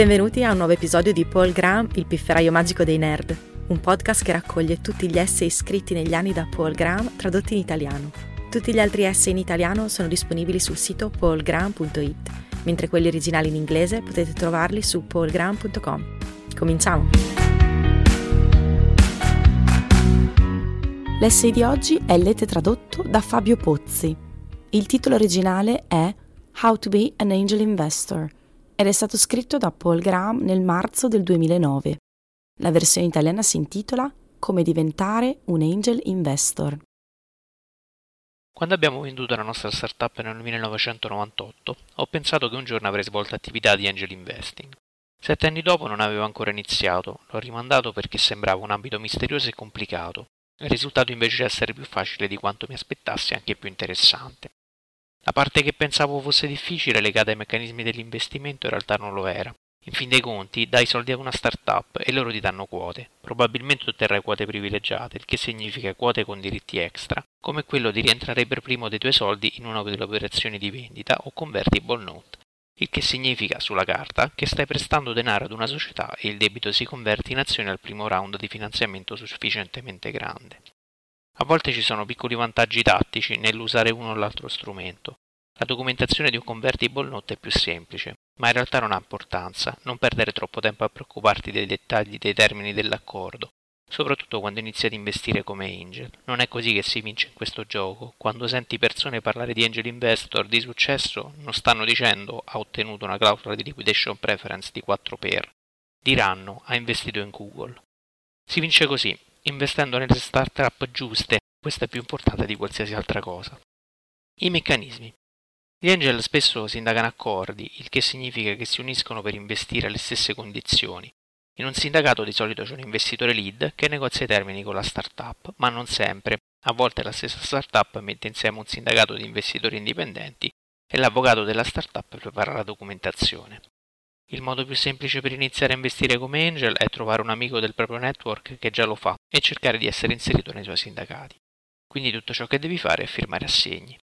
[0.00, 4.24] Benvenuti a un nuovo episodio di Paul Graham, il pifferaio magico dei nerd, un podcast
[4.24, 8.10] che raccoglie tutti gli essay scritti negli anni da Paul Graham tradotti in italiano.
[8.48, 12.30] Tutti gli altri essay in italiano sono disponibili sul sito paulgraham.it,
[12.62, 16.16] mentre quelli originali in inglese potete trovarli su paulgraham.com.
[16.56, 17.10] Cominciamo!
[21.20, 24.16] L'essay di oggi è letto tradotto da Fabio Pozzi.
[24.70, 26.14] Il titolo originale è
[26.62, 28.38] How to be an Angel Investor
[28.80, 31.98] ed è stato scritto da Paul Graham nel marzo del 2009.
[32.60, 36.78] La versione italiana si intitola Come diventare un angel investor.
[38.50, 43.34] Quando abbiamo venduto la nostra startup nel 1998, ho pensato che un giorno avrei svolto
[43.34, 44.74] attività di angel investing.
[45.20, 49.54] Sette anni dopo non avevo ancora iniziato, l'ho rimandato perché sembrava un ambito misterioso e
[49.54, 50.28] complicato.
[50.56, 54.52] Il risultato invece di essere più facile di quanto mi aspettassi e anche più interessante.
[55.22, 59.54] La parte che pensavo fosse difficile legata ai meccanismi dell'investimento in realtà non lo era.
[59.84, 63.08] In fin dei conti, dai soldi a una startup e loro ti danno quote.
[63.20, 68.46] Probabilmente otterrai quote privilegiate, il che significa quote con diritti extra, come quello di rientrare
[68.46, 72.38] per primo dei tuoi soldi in una delle operazioni di vendita o convertible note,
[72.80, 76.72] il che significa sulla carta che stai prestando denaro ad una società e il debito
[76.72, 80.60] si converte in azione al primo round di finanziamento sufficientemente grande.
[81.40, 85.20] A volte ci sono piccoli vantaggi tattici nell'usare uno o l'altro strumento.
[85.58, 89.74] La documentazione di un convertible note è più semplice, ma in realtà non ha importanza,
[89.84, 93.52] non perdere troppo tempo a preoccuparti dei dettagli dei termini dell'accordo,
[93.88, 96.10] soprattutto quando inizi ad investire come angel.
[96.24, 98.12] Non è così che si vince in questo gioco.
[98.18, 103.16] Quando senti persone parlare di angel investor di successo, non stanno dicendo ha ottenuto una
[103.16, 105.50] clausola di liquidation preference di 4 per.
[106.02, 107.82] Diranno ha investito in Google.
[108.44, 113.58] Si vince così, investendo nelle startup giuste, questo è più importante di qualsiasi altra cosa.
[114.40, 115.12] I meccanismi.
[115.78, 120.34] Gli angel spesso sindacano accordi, il che significa che si uniscono per investire alle stesse
[120.34, 121.10] condizioni.
[121.58, 124.82] In un sindacato di solito c'è un investitore lead che negozia i termini con la
[124.82, 126.38] startup, ma non sempre.
[126.64, 130.50] A volte la stessa startup mette insieme un sindacato di investitori indipendenti
[130.86, 133.60] e l'avvocato della startup prepara la documentazione.
[134.32, 137.74] Il modo più semplice per iniziare a investire come angel è trovare un amico del
[137.74, 141.36] proprio network che già lo fa e cercare di essere inserito nei suoi sindacati.
[141.88, 143.98] Quindi tutto ciò che devi fare è firmare assegni.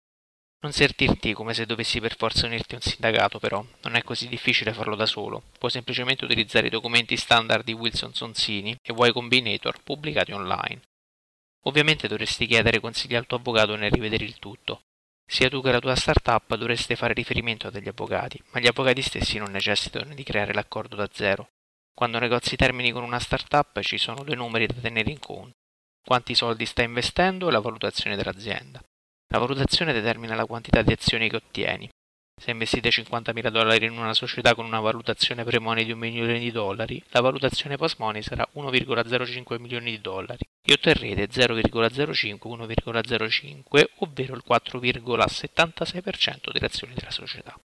[0.63, 4.27] Non sentirti come se dovessi per forza unirti a un sindacato, però, non è così
[4.27, 5.45] difficile farlo da solo.
[5.61, 10.81] Puoi semplicemente utilizzare i documenti standard di Wilson Sonsini e Y Combinator pubblicati online.
[11.67, 14.81] Ovviamente dovresti chiedere consigli al tuo avvocato nel rivedere il tutto,
[15.27, 19.03] sia tu che la tua startup dovreste fare riferimento a degli avvocati, ma gli avvocati
[19.03, 21.49] stessi non necessitano di creare l'accordo da zero.
[21.93, 25.55] Quando negozi termini con una startup ci sono due numeri da tenere in conto.
[26.05, 28.81] Quanti soldi stai investendo e la valutazione dell'azienda.
[29.33, 31.89] La valutazione determina la quantità di azioni che ottieni.
[32.39, 36.51] Se investite 50.000 dollari in una società con una valutazione pre-money di un milione di
[36.51, 46.53] dollari, la valutazione post-money sarà 1,05 milioni di dollari e otterrete 0,05-1,05, ovvero il 4,76%
[46.53, 47.59] delle azioni della società.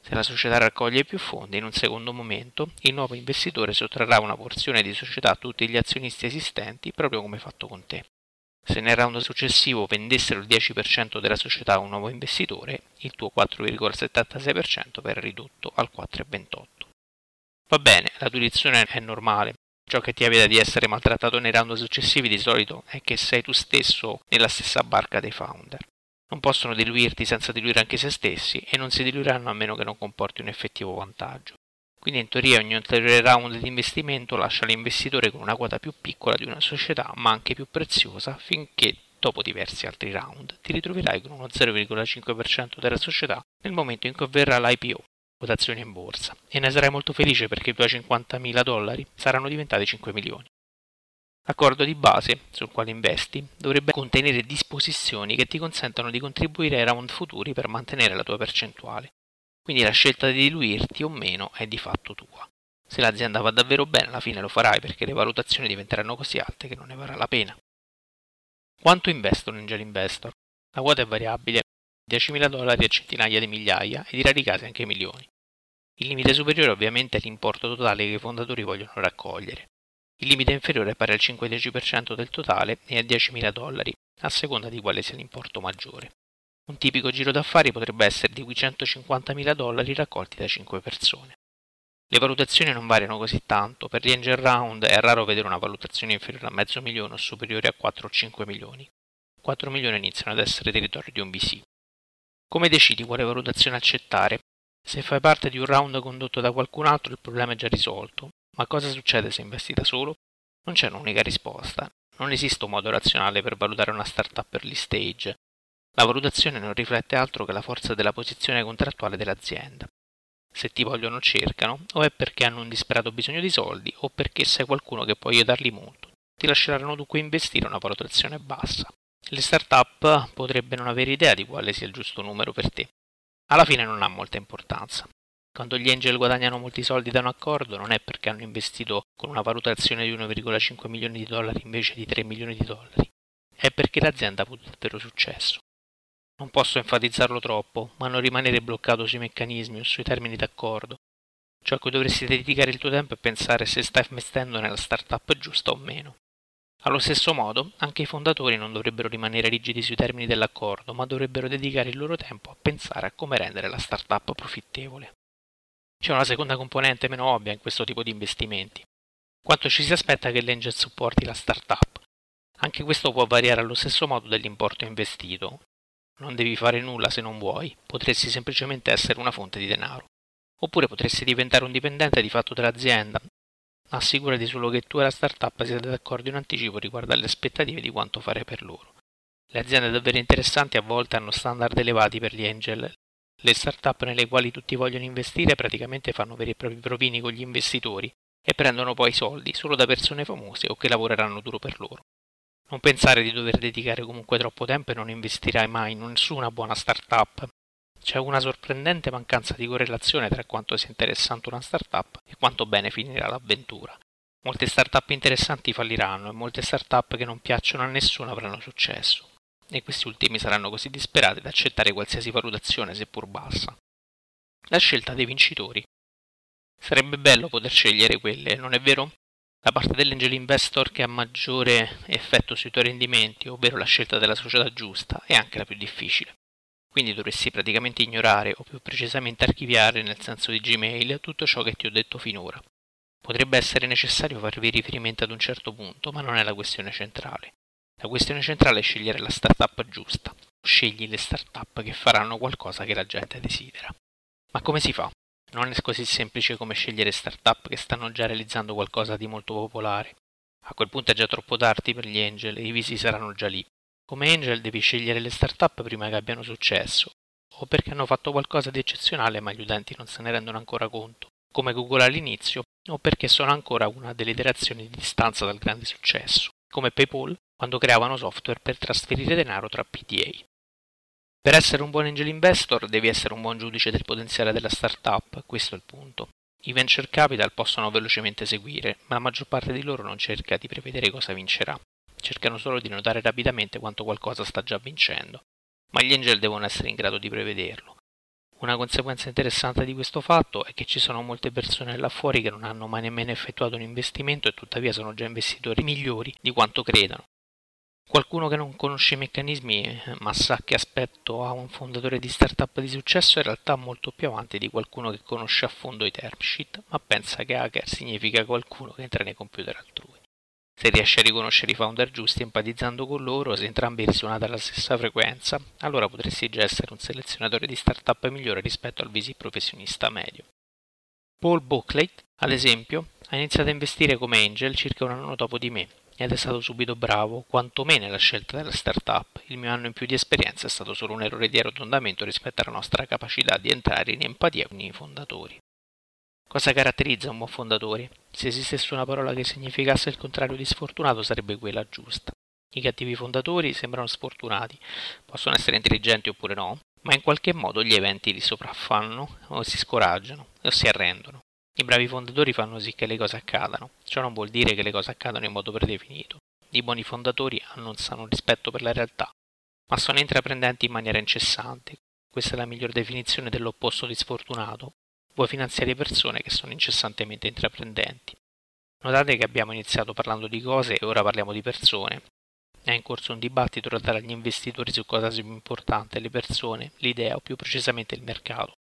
[0.00, 4.36] Se la società raccoglie più fondi, in un secondo momento, il nuovo investitore sottrarrà una
[4.36, 8.04] porzione di società a tutti gli azionisti esistenti, proprio come fatto con te.
[8.68, 13.30] Se nel round successivo vendessero il 10% della società a un nuovo investitore, il tuo
[13.34, 16.66] 4,76% verrà ridotto al 4,28%.
[17.68, 19.54] Va bene, la tua direzione è normale.
[19.88, 23.42] Ciò che ti evita di essere maltrattato nei round successivi di solito è che sei
[23.42, 25.80] tu stesso nella stessa barca dei founder.
[26.28, 29.84] Non possono diluirti senza diluire anche se stessi e non si diluiranno a meno che
[29.84, 31.54] non comporti un effettivo vantaggio.
[32.06, 36.36] Quindi in teoria ogni ulteriore round di investimento lascia l'investitore con una quota più piccola
[36.36, 41.32] di una società, ma anche più preziosa, finché dopo diversi altri round ti ritroverai con
[41.32, 45.02] uno 0,5% della società nel momento in cui avverrà l'IPO,
[45.36, 49.84] quotazione in borsa, e ne sarai molto felice perché i tuoi 50.000 dollari saranno diventati
[49.84, 50.46] 5 milioni.
[51.48, 56.86] L'accordo di base sul quale investi dovrebbe contenere disposizioni che ti consentano di contribuire ai
[56.86, 59.10] round futuri per mantenere la tua percentuale
[59.66, 62.48] quindi la scelta di diluirti o meno è di fatto tua.
[62.86, 66.68] Se l'azienda va davvero bene, alla fine lo farai perché le valutazioni diventeranno così alte
[66.68, 67.58] che non ne varrà la pena.
[68.80, 70.30] Quanto investo un angel investor?
[70.70, 71.62] La quota è variabile,
[72.08, 75.28] 10.000 dollari a centinaia di migliaia e in rari casi anche milioni.
[75.98, 79.70] Il limite superiore ovviamente è l'importo totale che i fondatori vogliono raccogliere.
[80.20, 84.68] Il limite inferiore è pari al 5-10% del totale e a 10.000 dollari, a seconda
[84.68, 86.12] di quale sia l'importo maggiore.
[86.68, 91.38] Un tipico giro d'affari potrebbe essere di quei 150.000 dollari raccolti da 5 persone.
[92.08, 96.12] Le valutazioni non variano così tanto, per gli angel round è raro vedere una valutazione
[96.12, 98.88] inferiore a mezzo milione o superiore a 4 o 5 milioni.
[99.40, 101.60] 4 milioni iniziano ad essere territorio di un VC.
[102.48, 104.40] Come decidi quale valutazione accettare?
[104.84, 108.30] Se fai parte di un round condotto da qualcun altro il problema è già risolto,
[108.56, 110.14] ma cosa succede se investi da solo?
[110.64, 111.88] Non c'è un'unica risposta,
[112.18, 115.36] non esiste un modo razionale per valutare una startup early stage.
[115.98, 119.88] La valutazione non riflette altro che la forza della posizione contrattuale dell'azienda.
[120.52, 124.44] Se ti vogliono cercano, o è perché hanno un disperato bisogno di soldi, o perché
[124.44, 126.10] sei qualcuno che può aiutarli molto.
[126.34, 128.86] Ti lasceranno dunque investire una valutazione bassa.
[129.28, 132.88] Le start-up potrebbero non avere idea di quale sia il giusto numero per te.
[133.48, 135.08] Alla fine non ha molta importanza.
[135.50, 139.30] Quando gli angel guadagnano molti soldi da un accordo non è perché hanno investito con
[139.30, 143.10] una valutazione di 1,5 milioni di dollari invece di 3 milioni di dollari,
[143.54, 145.60] è perché l'azienda ha avuto davvero successo.
[146.38, 150.96] Non posso enfatizzarlo troppo, ma non rimanere bloccato sui meccanismi o sui termini d'accordo.
[151.64, 155.36] Ciò a cui dovresti dedicare il tuo tempo è pensare se stai investendo nella startup
[155.38, 156.16] giusta o meno.
[156.82, 161.48] Allo stesso modo, anche i fondatori non dovrebbero rimanere rigidi sui termini dell'accordo, ma dovrebbero
[161.48, 165.14] dedicare il loro tempo a pensare a come rendere la startup profittevole.
[165.98, 168.84] C'è una seconda componente meno ovvia in questo tipo di investimenti.
[169.42, 172.00] Quanto ci si aspetta che l'angel supporti la startup.
[172.58, 175.60] Anche questo può variare allo stesso modo dell'importo investito.
[176.18, 180.06] Non devi fare nulla se non vuoi, potresti semplicemente essere una fonte di denaro.
[180.60, 183.20] Oppure potresti diventare un dipendente di fatto dell'azienda.
[183.90, 187.90] Assicurati solo che tu e la startup siete d'accordo in anticipo riguardo alle aspettative di
[187.90, 188.94] quanto fare per loro.
[189.48, 192.92] Le aziende davvero interessanti a volte hanno standard elevati per gli angel
[193.42, 197.42] le start-up nelle quali tutti vogliono investire praticamente fanno veri e propri provini con gli
[197.42, 198.10] investitori
[198.42, 202.06] e prendono poi soldi solo da persone famose o che lavoreranno duro per loro.
[202.68, 206.74] Non pensare di dover dedicare comunque troppo tempo e non investirai mai in nessuna buona
[206.74, 207.46] start-up.
[208.00, 212.90] C'è una sorprendente mancanza di correlazione tra quanto sia interessante una start-up e quanto bene
[212.90, 213.96] finirà l'avventura.
[214.42, 219.30] Molte start-up interessanti falliranno e molte start-up che non piacciono a nessuno avranno successo
[219.68, 223.76] e questi ultimi saranno così disperati da accettare qualsiasi valutazione, seppur bassa.
[224.68, 225.82] La scelta dei vincitori.
[226.78, 229.12] Sarebbe bello poter scegliere quelle, non è vero?
[229.60, 234.34] La parte dell'angel investor che ha maggiore effetto sui tuoi rendimenti, ovvero la scelta della
[234.34, 236.36] società giusta, è anche la più difficile.
[236.88, 241.72] Quindi dovresti praticamente ignorare, o più precisamente archiviare nel senso di Gmail, tutto ciò che
[241.72, 242.60] ti ho detto finora.
[243.20, 247.54] Potrebbe essere necessario farvi riferimento ad un certo punto, ma non è la questione centrale.
[248.00, 250.34] La questione centrale è scegliere la startup giusta.
[250.62, 253.92] Scegli le startup che faranno qualcosa che la gente desidera.
[254.52, 255.10] Ma come si fa?
[255.52, 260.16] Non è così semplice come scegliere startup che stanno già realizzando qualcosa di molto popolare.
[260.68, 263.46] A quel punto è già troppo tardi per gli angel e i visi saranno già
[263.46, 263.64] lì.
[264.04, 267.10] Come angel devi scegliere le startup prima che abbiano successo,
[267.58, 270.88] o perché hanno fatto qualcosa di eccezionale ma gli utenti non se ne rendono ancora
[270.88, 275.84] conto, come Google all'inizio, o perché sono ancora una delle iterazioni di distanza dal grande
[275.84, 280.44] successo, come PayPal quando creavano software per trasferire denaro tra PTA.
[281.46, 285.44] Per essere un buon angel investor devi essere un buon giudice del potenziale della startup,
[285.46, 286.30] questo è il punto.
[286.62, 290.66] I venture capital possono velocemente seguire, ma la maggior parte di loro non cerca di
[290.66, 291.78] prevedere cosa vincerà,
[292.20, 295.44] cercano solo di notare rapidamente quanto qualcosa sta già vincendo.
[295.92, 297.94] Ma gli angel devono essere in grado di prevederlo.
[298.58, 302.50] Una conseguenza interessante di questo fatto è che ci sono molte persone là fuori che
[302.50, 306.82] non hanno mai nemmeno effettuato un investimento e tuttavia sono già investitori migliori di quanto
[306.82, 307.22] credano.
[308.08, 312.80] Qualcuno che non conosce i meccanismi ma sa che aspetto ha un fondatore di startup
[312.80, 316.12] di successo è in realtà molto più avanti di qualcuno che conosce a fondo i
[316.12, 320.18] term sheet, ma pensa che hacker significa qualcuno che entra nei computer altrui.
[320.78, 324.96] Se riesci a riconoscere i founder giusti empatizzando con loro, se entrambi risuonate alla stessa
[324.96, 330.44] frequenza, allora potresti già essere un selezionatore di startup migliore rispetto al VC professionista medio.
[331.38, 335.70] Paul Buckley, ad esempio, ha iniziato a investire come angel circa un anno dopo di
[335.70, 339.42] me ed è stato subito bravo, quantomeno nella scelta della startup.
[339.46, 342.62] Il mio anno in più di esperienza è stato solo un errore di arrotondamento rispetto
[342.62, 345.58] alla nostra capacità di entrare in empatia con i fondatori.
[346.48, 348.10] Cosa caratterizza un buon fondatore?
[348.30, 352.32] Se esistesse una parola che significasse il contrario di sfortunato sarebbe quella giusta.
[352.74, 354.78] I cattivi fondatori sembrano sfortunati,
[355.24, 359.76] possono essere intelligenti oppure no, ma in qualche modo gli eventi li sopraffanno o si
[359.76, 361.45] scoraggiano o si arrendono.
[361.78, 363.90] I bravi fondatori fanno sì che le cose accadano.
[364.02, 366.38] Ciò non vuol dire che le cose accadano in modo predefinito.
[366.70, 369.30] I buoni fondatori hanno un sano rispetto per la realtà,
[369.90, 371.98] ma sono intraprendenti in maniera incessante.
[372.30, 374.94] Questa è la miglior definizione dell'opposto di sfortunato.
[375.34, 378.34] Vuoi finanziare persone che sono incessantemente intraprendenti.
[379.04, 382.22] Notate che abbiamo iniziato parlando di cose e ora parliamo di persone.
[382.82, 386.92] È in corso un dibattito tra gli investitori su cosa sia più importante, le persone,
[386.98, 388.76] l'idea o più precisamente il mercato.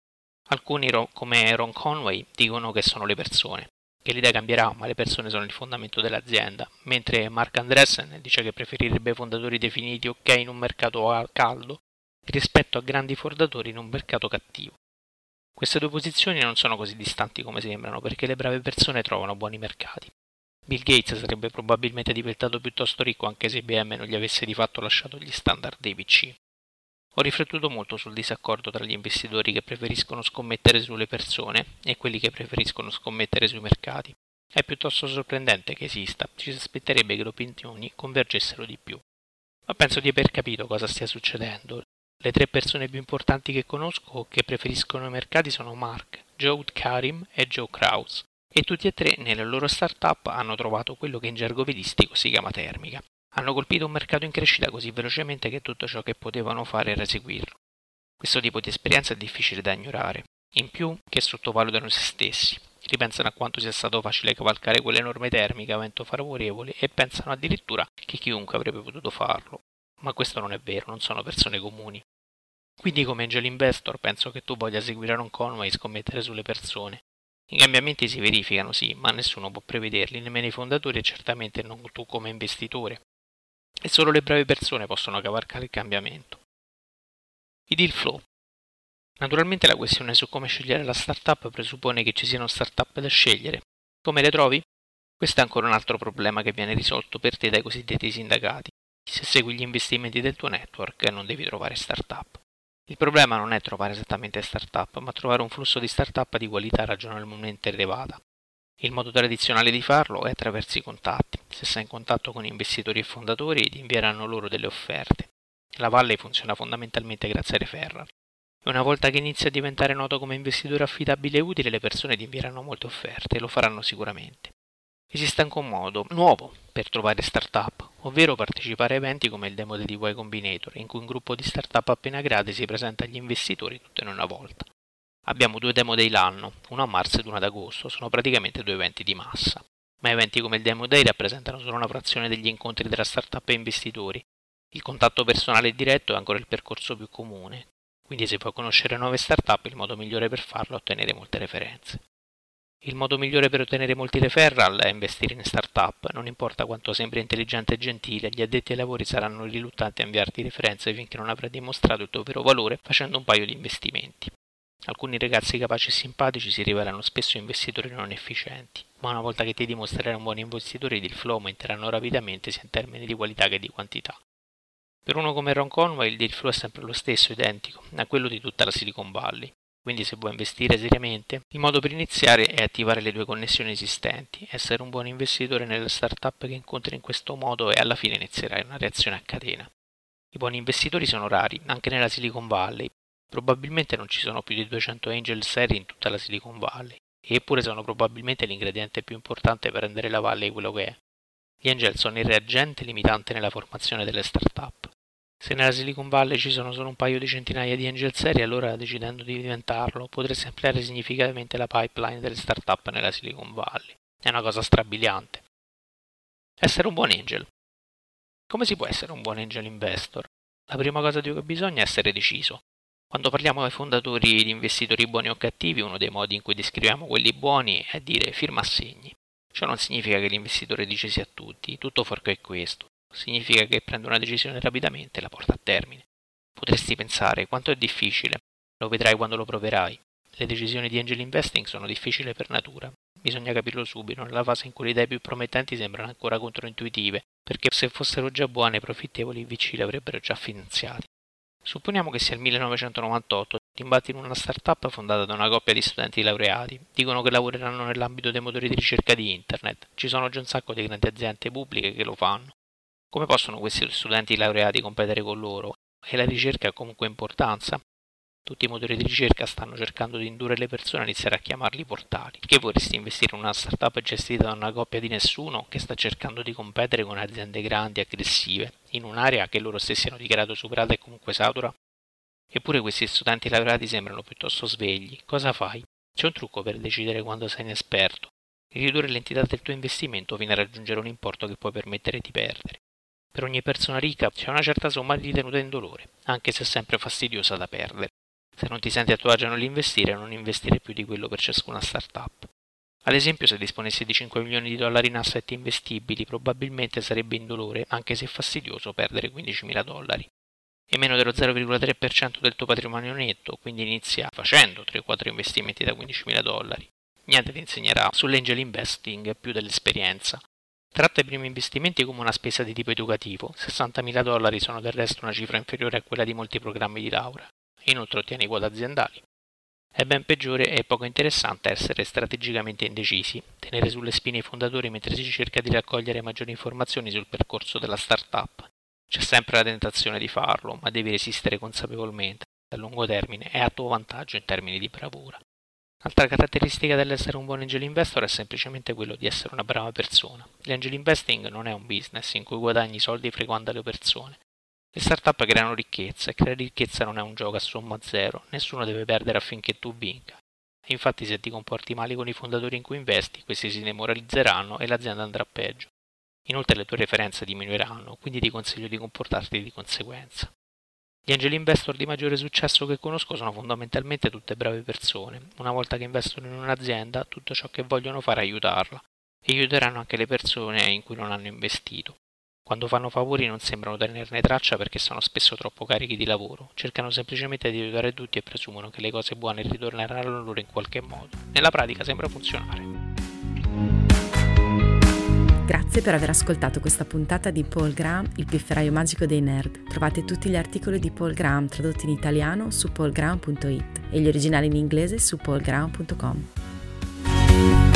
[0.54, 3.70] Alcuni, come Ron Conway, dicono che sono le persone,
[4.02, 8.54] che l'idea cambierà, ma le persone sono il fondamento dell'azienda, mentre Mark Andressen dice che
[8.54, 11.80] preferirebbe fondatori definiti ok in un mercato caldo
[12.26, 14.76] rispetto a grandi fondatori in un mercato cattivo.
[15.54, 19.58] Queste due posizioni non sono così distanti come sembrano perché le brave persone trovano buoni
[19.58, 20.12] mercati.
[20.66, 24.82] Bill Gates sarebbe probabilmente diventato piuttosto ricco anche se IBM non gli avesse di fatto
[24.82, 26.34] lasciato gli standard dei PC.
[27.16, 32.18] Ho riflettuto molto sul disaccordo tra gli investitori che preferiscono scommettere sulle persone e quelli
[32.18, 34.12] che preferiscono scommettere sui mercati.
[34.52, 39.00] È piuttosto sorprendente che esista, ci si aspetterebbe che le opinioni convergessero di più.
[39.66, 41.84] Ma penso di aver capito cosa stia succedendo.
[42.18, 47.28] Le tre persone più importanti che conosco che preferiscono i mercati sono Mark, Joe Karim
[47.32, 51.36] e Joe Kraus, e tutti e tre nelle loro start-up hanno trovato quello che in
[51.36, 53.04] gergo vedistico si chiama termica.
[53.36, 57.06] Hanno colpito un mercato in crescita così velocemente che tutto ciò che potevano fare era
[57.06, 57.56] seguirlo.
[58.16, 60.24] Questo tipo di esperienza è difficile da ignorare,
[60.56, 65.76] in più che sottovalutano se stessi, ripensano a quanto sia stato facile cavalcare quell'enorme termica
[65.76, 69.62] a vento favorevole e pensano addirittura che chiunque avrebbe potuto farlo.
[70.02, 72.02] Ma questo non è vero, non sono persone comuni.
[72.76, 77.02] Quindi come angel investor penso che tu voglia seguire Ron Conway e scommettere sulle persone.
[77.52, 81.82] I cambiamenti si verificano sì, ma nessuno può prevederli, nemmeno i fondatori e certamente non
[81.92, 83.02] tu come investitore.
[83.86, 86.40] E solo le brave persone possono cavalcare il cambiamento.
[87.68, 88.22] I deal flow.
[89.20, 93.60] Naturalmente la questione su come scegliere la startup presuppone che ci siano startup da scegliere.
[94.02, 94.62] Come le trovi?
[95.18, 98.72] Questo è ancora un altro problema che viene risolto per te dai cosiddetti sindacati.
[99.04, 102.40] Se segui gli investimenti del tuo network non devi trovare startup.
[102.86, 106.86] Il problema non è trovare esattamente startup, ma trovare un flusso di startup di qualità
[106.86, 108.18] ragionevolmente elevata.
[108.84, 111.40] Il modo tradizionale di farlo è attraverso i contatti.
[111.48, 115.30] Se sei in contatto con investitori e fondatori, ti invieranno loro delle offerte.
[115.78, 118.06] La Valley funziona fondamentalmente grazie a referral.
[118.66, 122.24] Una volta che inizi a diventare noto come investitore affidabile e utile, le persone ti
[122.24, 124.50] invieranno molte offerte e lo faranno sicuramente.
[125.10, 129.78] Esiste anche un modo nuovo per trovare startup, ovvero partecipare a eventi come il Demo
[129.78, 133.80] di Y Combinator, in cui un gruppo di startup appena create si presenta agli investitori
[133.80, 134.66] tutte in una volta.
[135.28, 138.74] Abbiamo due Demo Day l'anno, uno a marzo ed uno ad agosto, sono praticamente due
[138.74, 139.64] eventi di massa.
[140.02, 143.54] Ma eventi come il Demo Day rappresentano solo una frazione degli incontri tra startup e
[143.54, 144.22] investitori.
[144.76, 147.68] Il contatto personale e diretto è ancora il percorso più comune,
[148.06, 152.02] quindi se vuoi conoscere nuove startup il modo migliore per farlo è ottenere molte referenze.
[152.86, 157.22] Il modo migliore per ottenere molti referral è investire in startup, non importa quanto sembri
[157.22, 161.50] intelligente e gentile, gli addetti ai lavori saranno riluttanti a inviarti referenze finché non avrai
[161.50, 164.30] dimostrato il tuo vero valore facendo un paio di investimenti.
[164.86, 169.54] Alcuni ragazzi capaci e simpatici si rivelano spesso investitori non efficienti, ma una volta che
[169.54, 173.60] ti dimostrerai un buon investitore, il flow aumenteranno rapidamente sia in termini di qualità che
[173.60, 174.20] di quantità.
[175.02, 178.28] Per uno come Ron Conway il deal flow è sempre lo stesso, identico, a quello
[178.28, 179.54] di tutta la Silicon Valley.
[179.82, 184.48] Quindi se vuoi investire seriamente, il modo per iniziare è attivare le due connessioni esistenti,
[184.50, 188.64] essere un buon investitore nelle startup che incontri in questo modo e alla fine inizierai
[188.64, 189.70] una reazione a catena.
[190.30, 192.90] I buoni investitori sono rari, anche nella Silicon Valley.
[193.34, 197.64] Probabilmente non ci sono più di 200 angel seri in tutta la Silicon Valley, eppure
[197.64, 200.96] sono probabilmente l'ingrediente più importante per rendere la Valley quello che è.
[201.60, 204.88] Gli angel sono il reagente limitante nella formazione delle startup.
[205.36, 208.76] Se nella Silicon Valley ci sono solo un paio di centinaia di angel serie, allora
[208.76, 213.96] decidendo di diventarlo potresti ampliare significativamente la pipeline delle startup nella Silicon Valley.
[214.22, 215.42] È una cosa strabiliante.
[216.60, 217.48] Essere un buon angel.
[218.46, 220.24] Come si può essere un buon angel investor?
[220.68, 222.62] La prima cosa di cui bisogna è essere deciso.
[223.14, 227.06] Quando parliamo ai fondatori di investitori buoni o cattivi, uno dei modi in cui descriviamo
[227.06, 229.16] quelli buoni è dire firma assegni.
[229.52, 234.08] Ciò non significa che l'investitore dice sì a tutti, tutto fuorché questo significa che prendo
[234.08, 236.08] una decisione rapidamente e la porto a termine.
[236.54, 238.40] Potresti pensare quanto è difficile,
[238.80, 240.00] lo vedrai quando lo proverai.
[240.32, 242.92] Le decisioni di angel investing sono difficili per natura.
[243.22, 247.70] Bisogna capirlo subito, nella fase in cui le idee più promettenti sembrano ancora controintuitive, perché
[247.72, 251.06] se fossero già buone, i profittevoli i VC le avrebbero già finanziati.
[251.66, 255.82] Supponiamo che sia il 1998, ti imbatti in una startup fondata da una coppia di
[255.82, 256.78] studenti laureati.
[256.94, 259.88] Dicono che lavoreranno nell'ambito dei motori di ricerca di internet.
[259.96, 262.52] Ci sono già un sacco di grandi aziende pubbliche che lo fanno.
[263.10, 265.76] Come possono questi studenti laureati competere con loro?
[266.06, 267.80] E la ricerca ha comunque importanza?
[268.46, 271.86] Tutti i motori di ricerca stanno cercando di indurre le persone a iniziare a chiamarli
[271.86, 272.40] portali.
[272.46, 276.44] Che vorresti investire in una startup gestita da una coppia di nessuno che sta cercando
[276.44, 280.94] di competere con aziende grandi e aggressive, in un'area che loro stessi hanno dichiarato superata
[280.94, 281.74] e comunque satura?
[282.46, 285.18] Eppure questi studenti laureati sembrano piuttosto svegli.
[285.24, 285.82] Cosa fai?
[286.14, 288.28] C'è un trucco per decidere quando sei inesperto.
[288.74, 292.82] Ridurre l'entità del tuo investimento fino a raggiungere un importo che puoi permettere di perdere.
[293.32, 296.98] Per ogni persona ricca c'è una certa somma di tenuta in dolore, anche se sempre
[296.98, 298.10] fastidiosa da perdere.
[298.56, 301.82] Se non ti senti a tuo agio nell'investire, non investire più di quello per ciascuna
[301.82, 302.48] startup.
[303.06, 307.86] Ad esempio, se disponessi di 5 milioni di dollari in asset investibili, probabilmente sarebbe indolore,
[307.90, 310.30] anche se fastidioso, perdere 15 mila dollari.
[310.94, 316.42] e meno dello 0,3% del tuo patrimonio netto, quindi inizia facendo 3-4 investimenti da 15.000
[316.42, 316.88] dollari.
[317.26, 320.40] Niente ti insegnerà sull'angel investing più dell'esperienza.
[320.92, 325.24] Tratta i primi investimenti come una spesa di tipo educativo, 60.000 dollari sono del resto
[325.24, 327.48] una cifra inferiore a quella di molti programmi di laurea.
[327.86, 329.22] Inoltre ottieni quote aziendali.
[329.96, 335.14] È ben peggiore e poco interessante essere strategicamente indecisi, tenere sulle spine i fondatori mentre
[335.14, 338.68] si cerca di raccogliere maggiori informazioni sul percorso della startup.
[339.08, 342.46] C'è sempre la tentazione di farlo, ma devi resistere consapevolmente.
[342.74, 345.40] A lungo termine è a tuo vantaggio in termini di bravura.
[346.06, 350.46] Altra caratteristica dell'essere un buon angel investor è semplicemente quello di essere una brava persona.
[350.64, 354.40] L'angel investing non è un business in cui guadagni soldi frequando le persone.
[354.96, 358.86] Le startup creano ricchezza e creare ricchezza non è un gioco a somma zero, nessuno
[358.86, 360.38] deve perdere affinché tu vinca.
[360.88, 364.86] Infatti se ti comporti male con i fondatori in cui investi, questi si demoralizzeranno e
[364.86, 365.88] l'azienda andrà peggio.
[366.50, 370.52] Inoltre le tue referenze diminuiranno, quindi ti consiglio di comportarti di conseguenza.
[371.26, 375.48] Gli angel investor di maggiore successo che conosco sono fondamentalmente tutte brave persone.
[375.58, 379.02] Una volta che investono in un'azienda, tutto ciò che vogliono fare è aiutarla
[379.42, 382.18] e aiuteranno anche le persone in cui non hanno investito.
[382.66, 387.10] Quando fanno favori non sembrano tenerne traccia perché sono spesso troppo carichi di lavoro, cercano
[387.10, 391.28] semplicemente di aiutare tutti e presumono che le cose buone ritorneranno loro in qualche modo.
[391.52, 392.82] Nella pratica sembra funzionare.
[395.66, 399.90] Grazie per aver ascoltato questa puntata di Paul Graham, il pifferaio magico dei nerd.
[399.90, 404.68] Trovate tutti gli articoli di Paul Graham tradotti in italiano su paulgraham.it e gli originali
[404.68, 407.93] in inglese su paulgraham.com.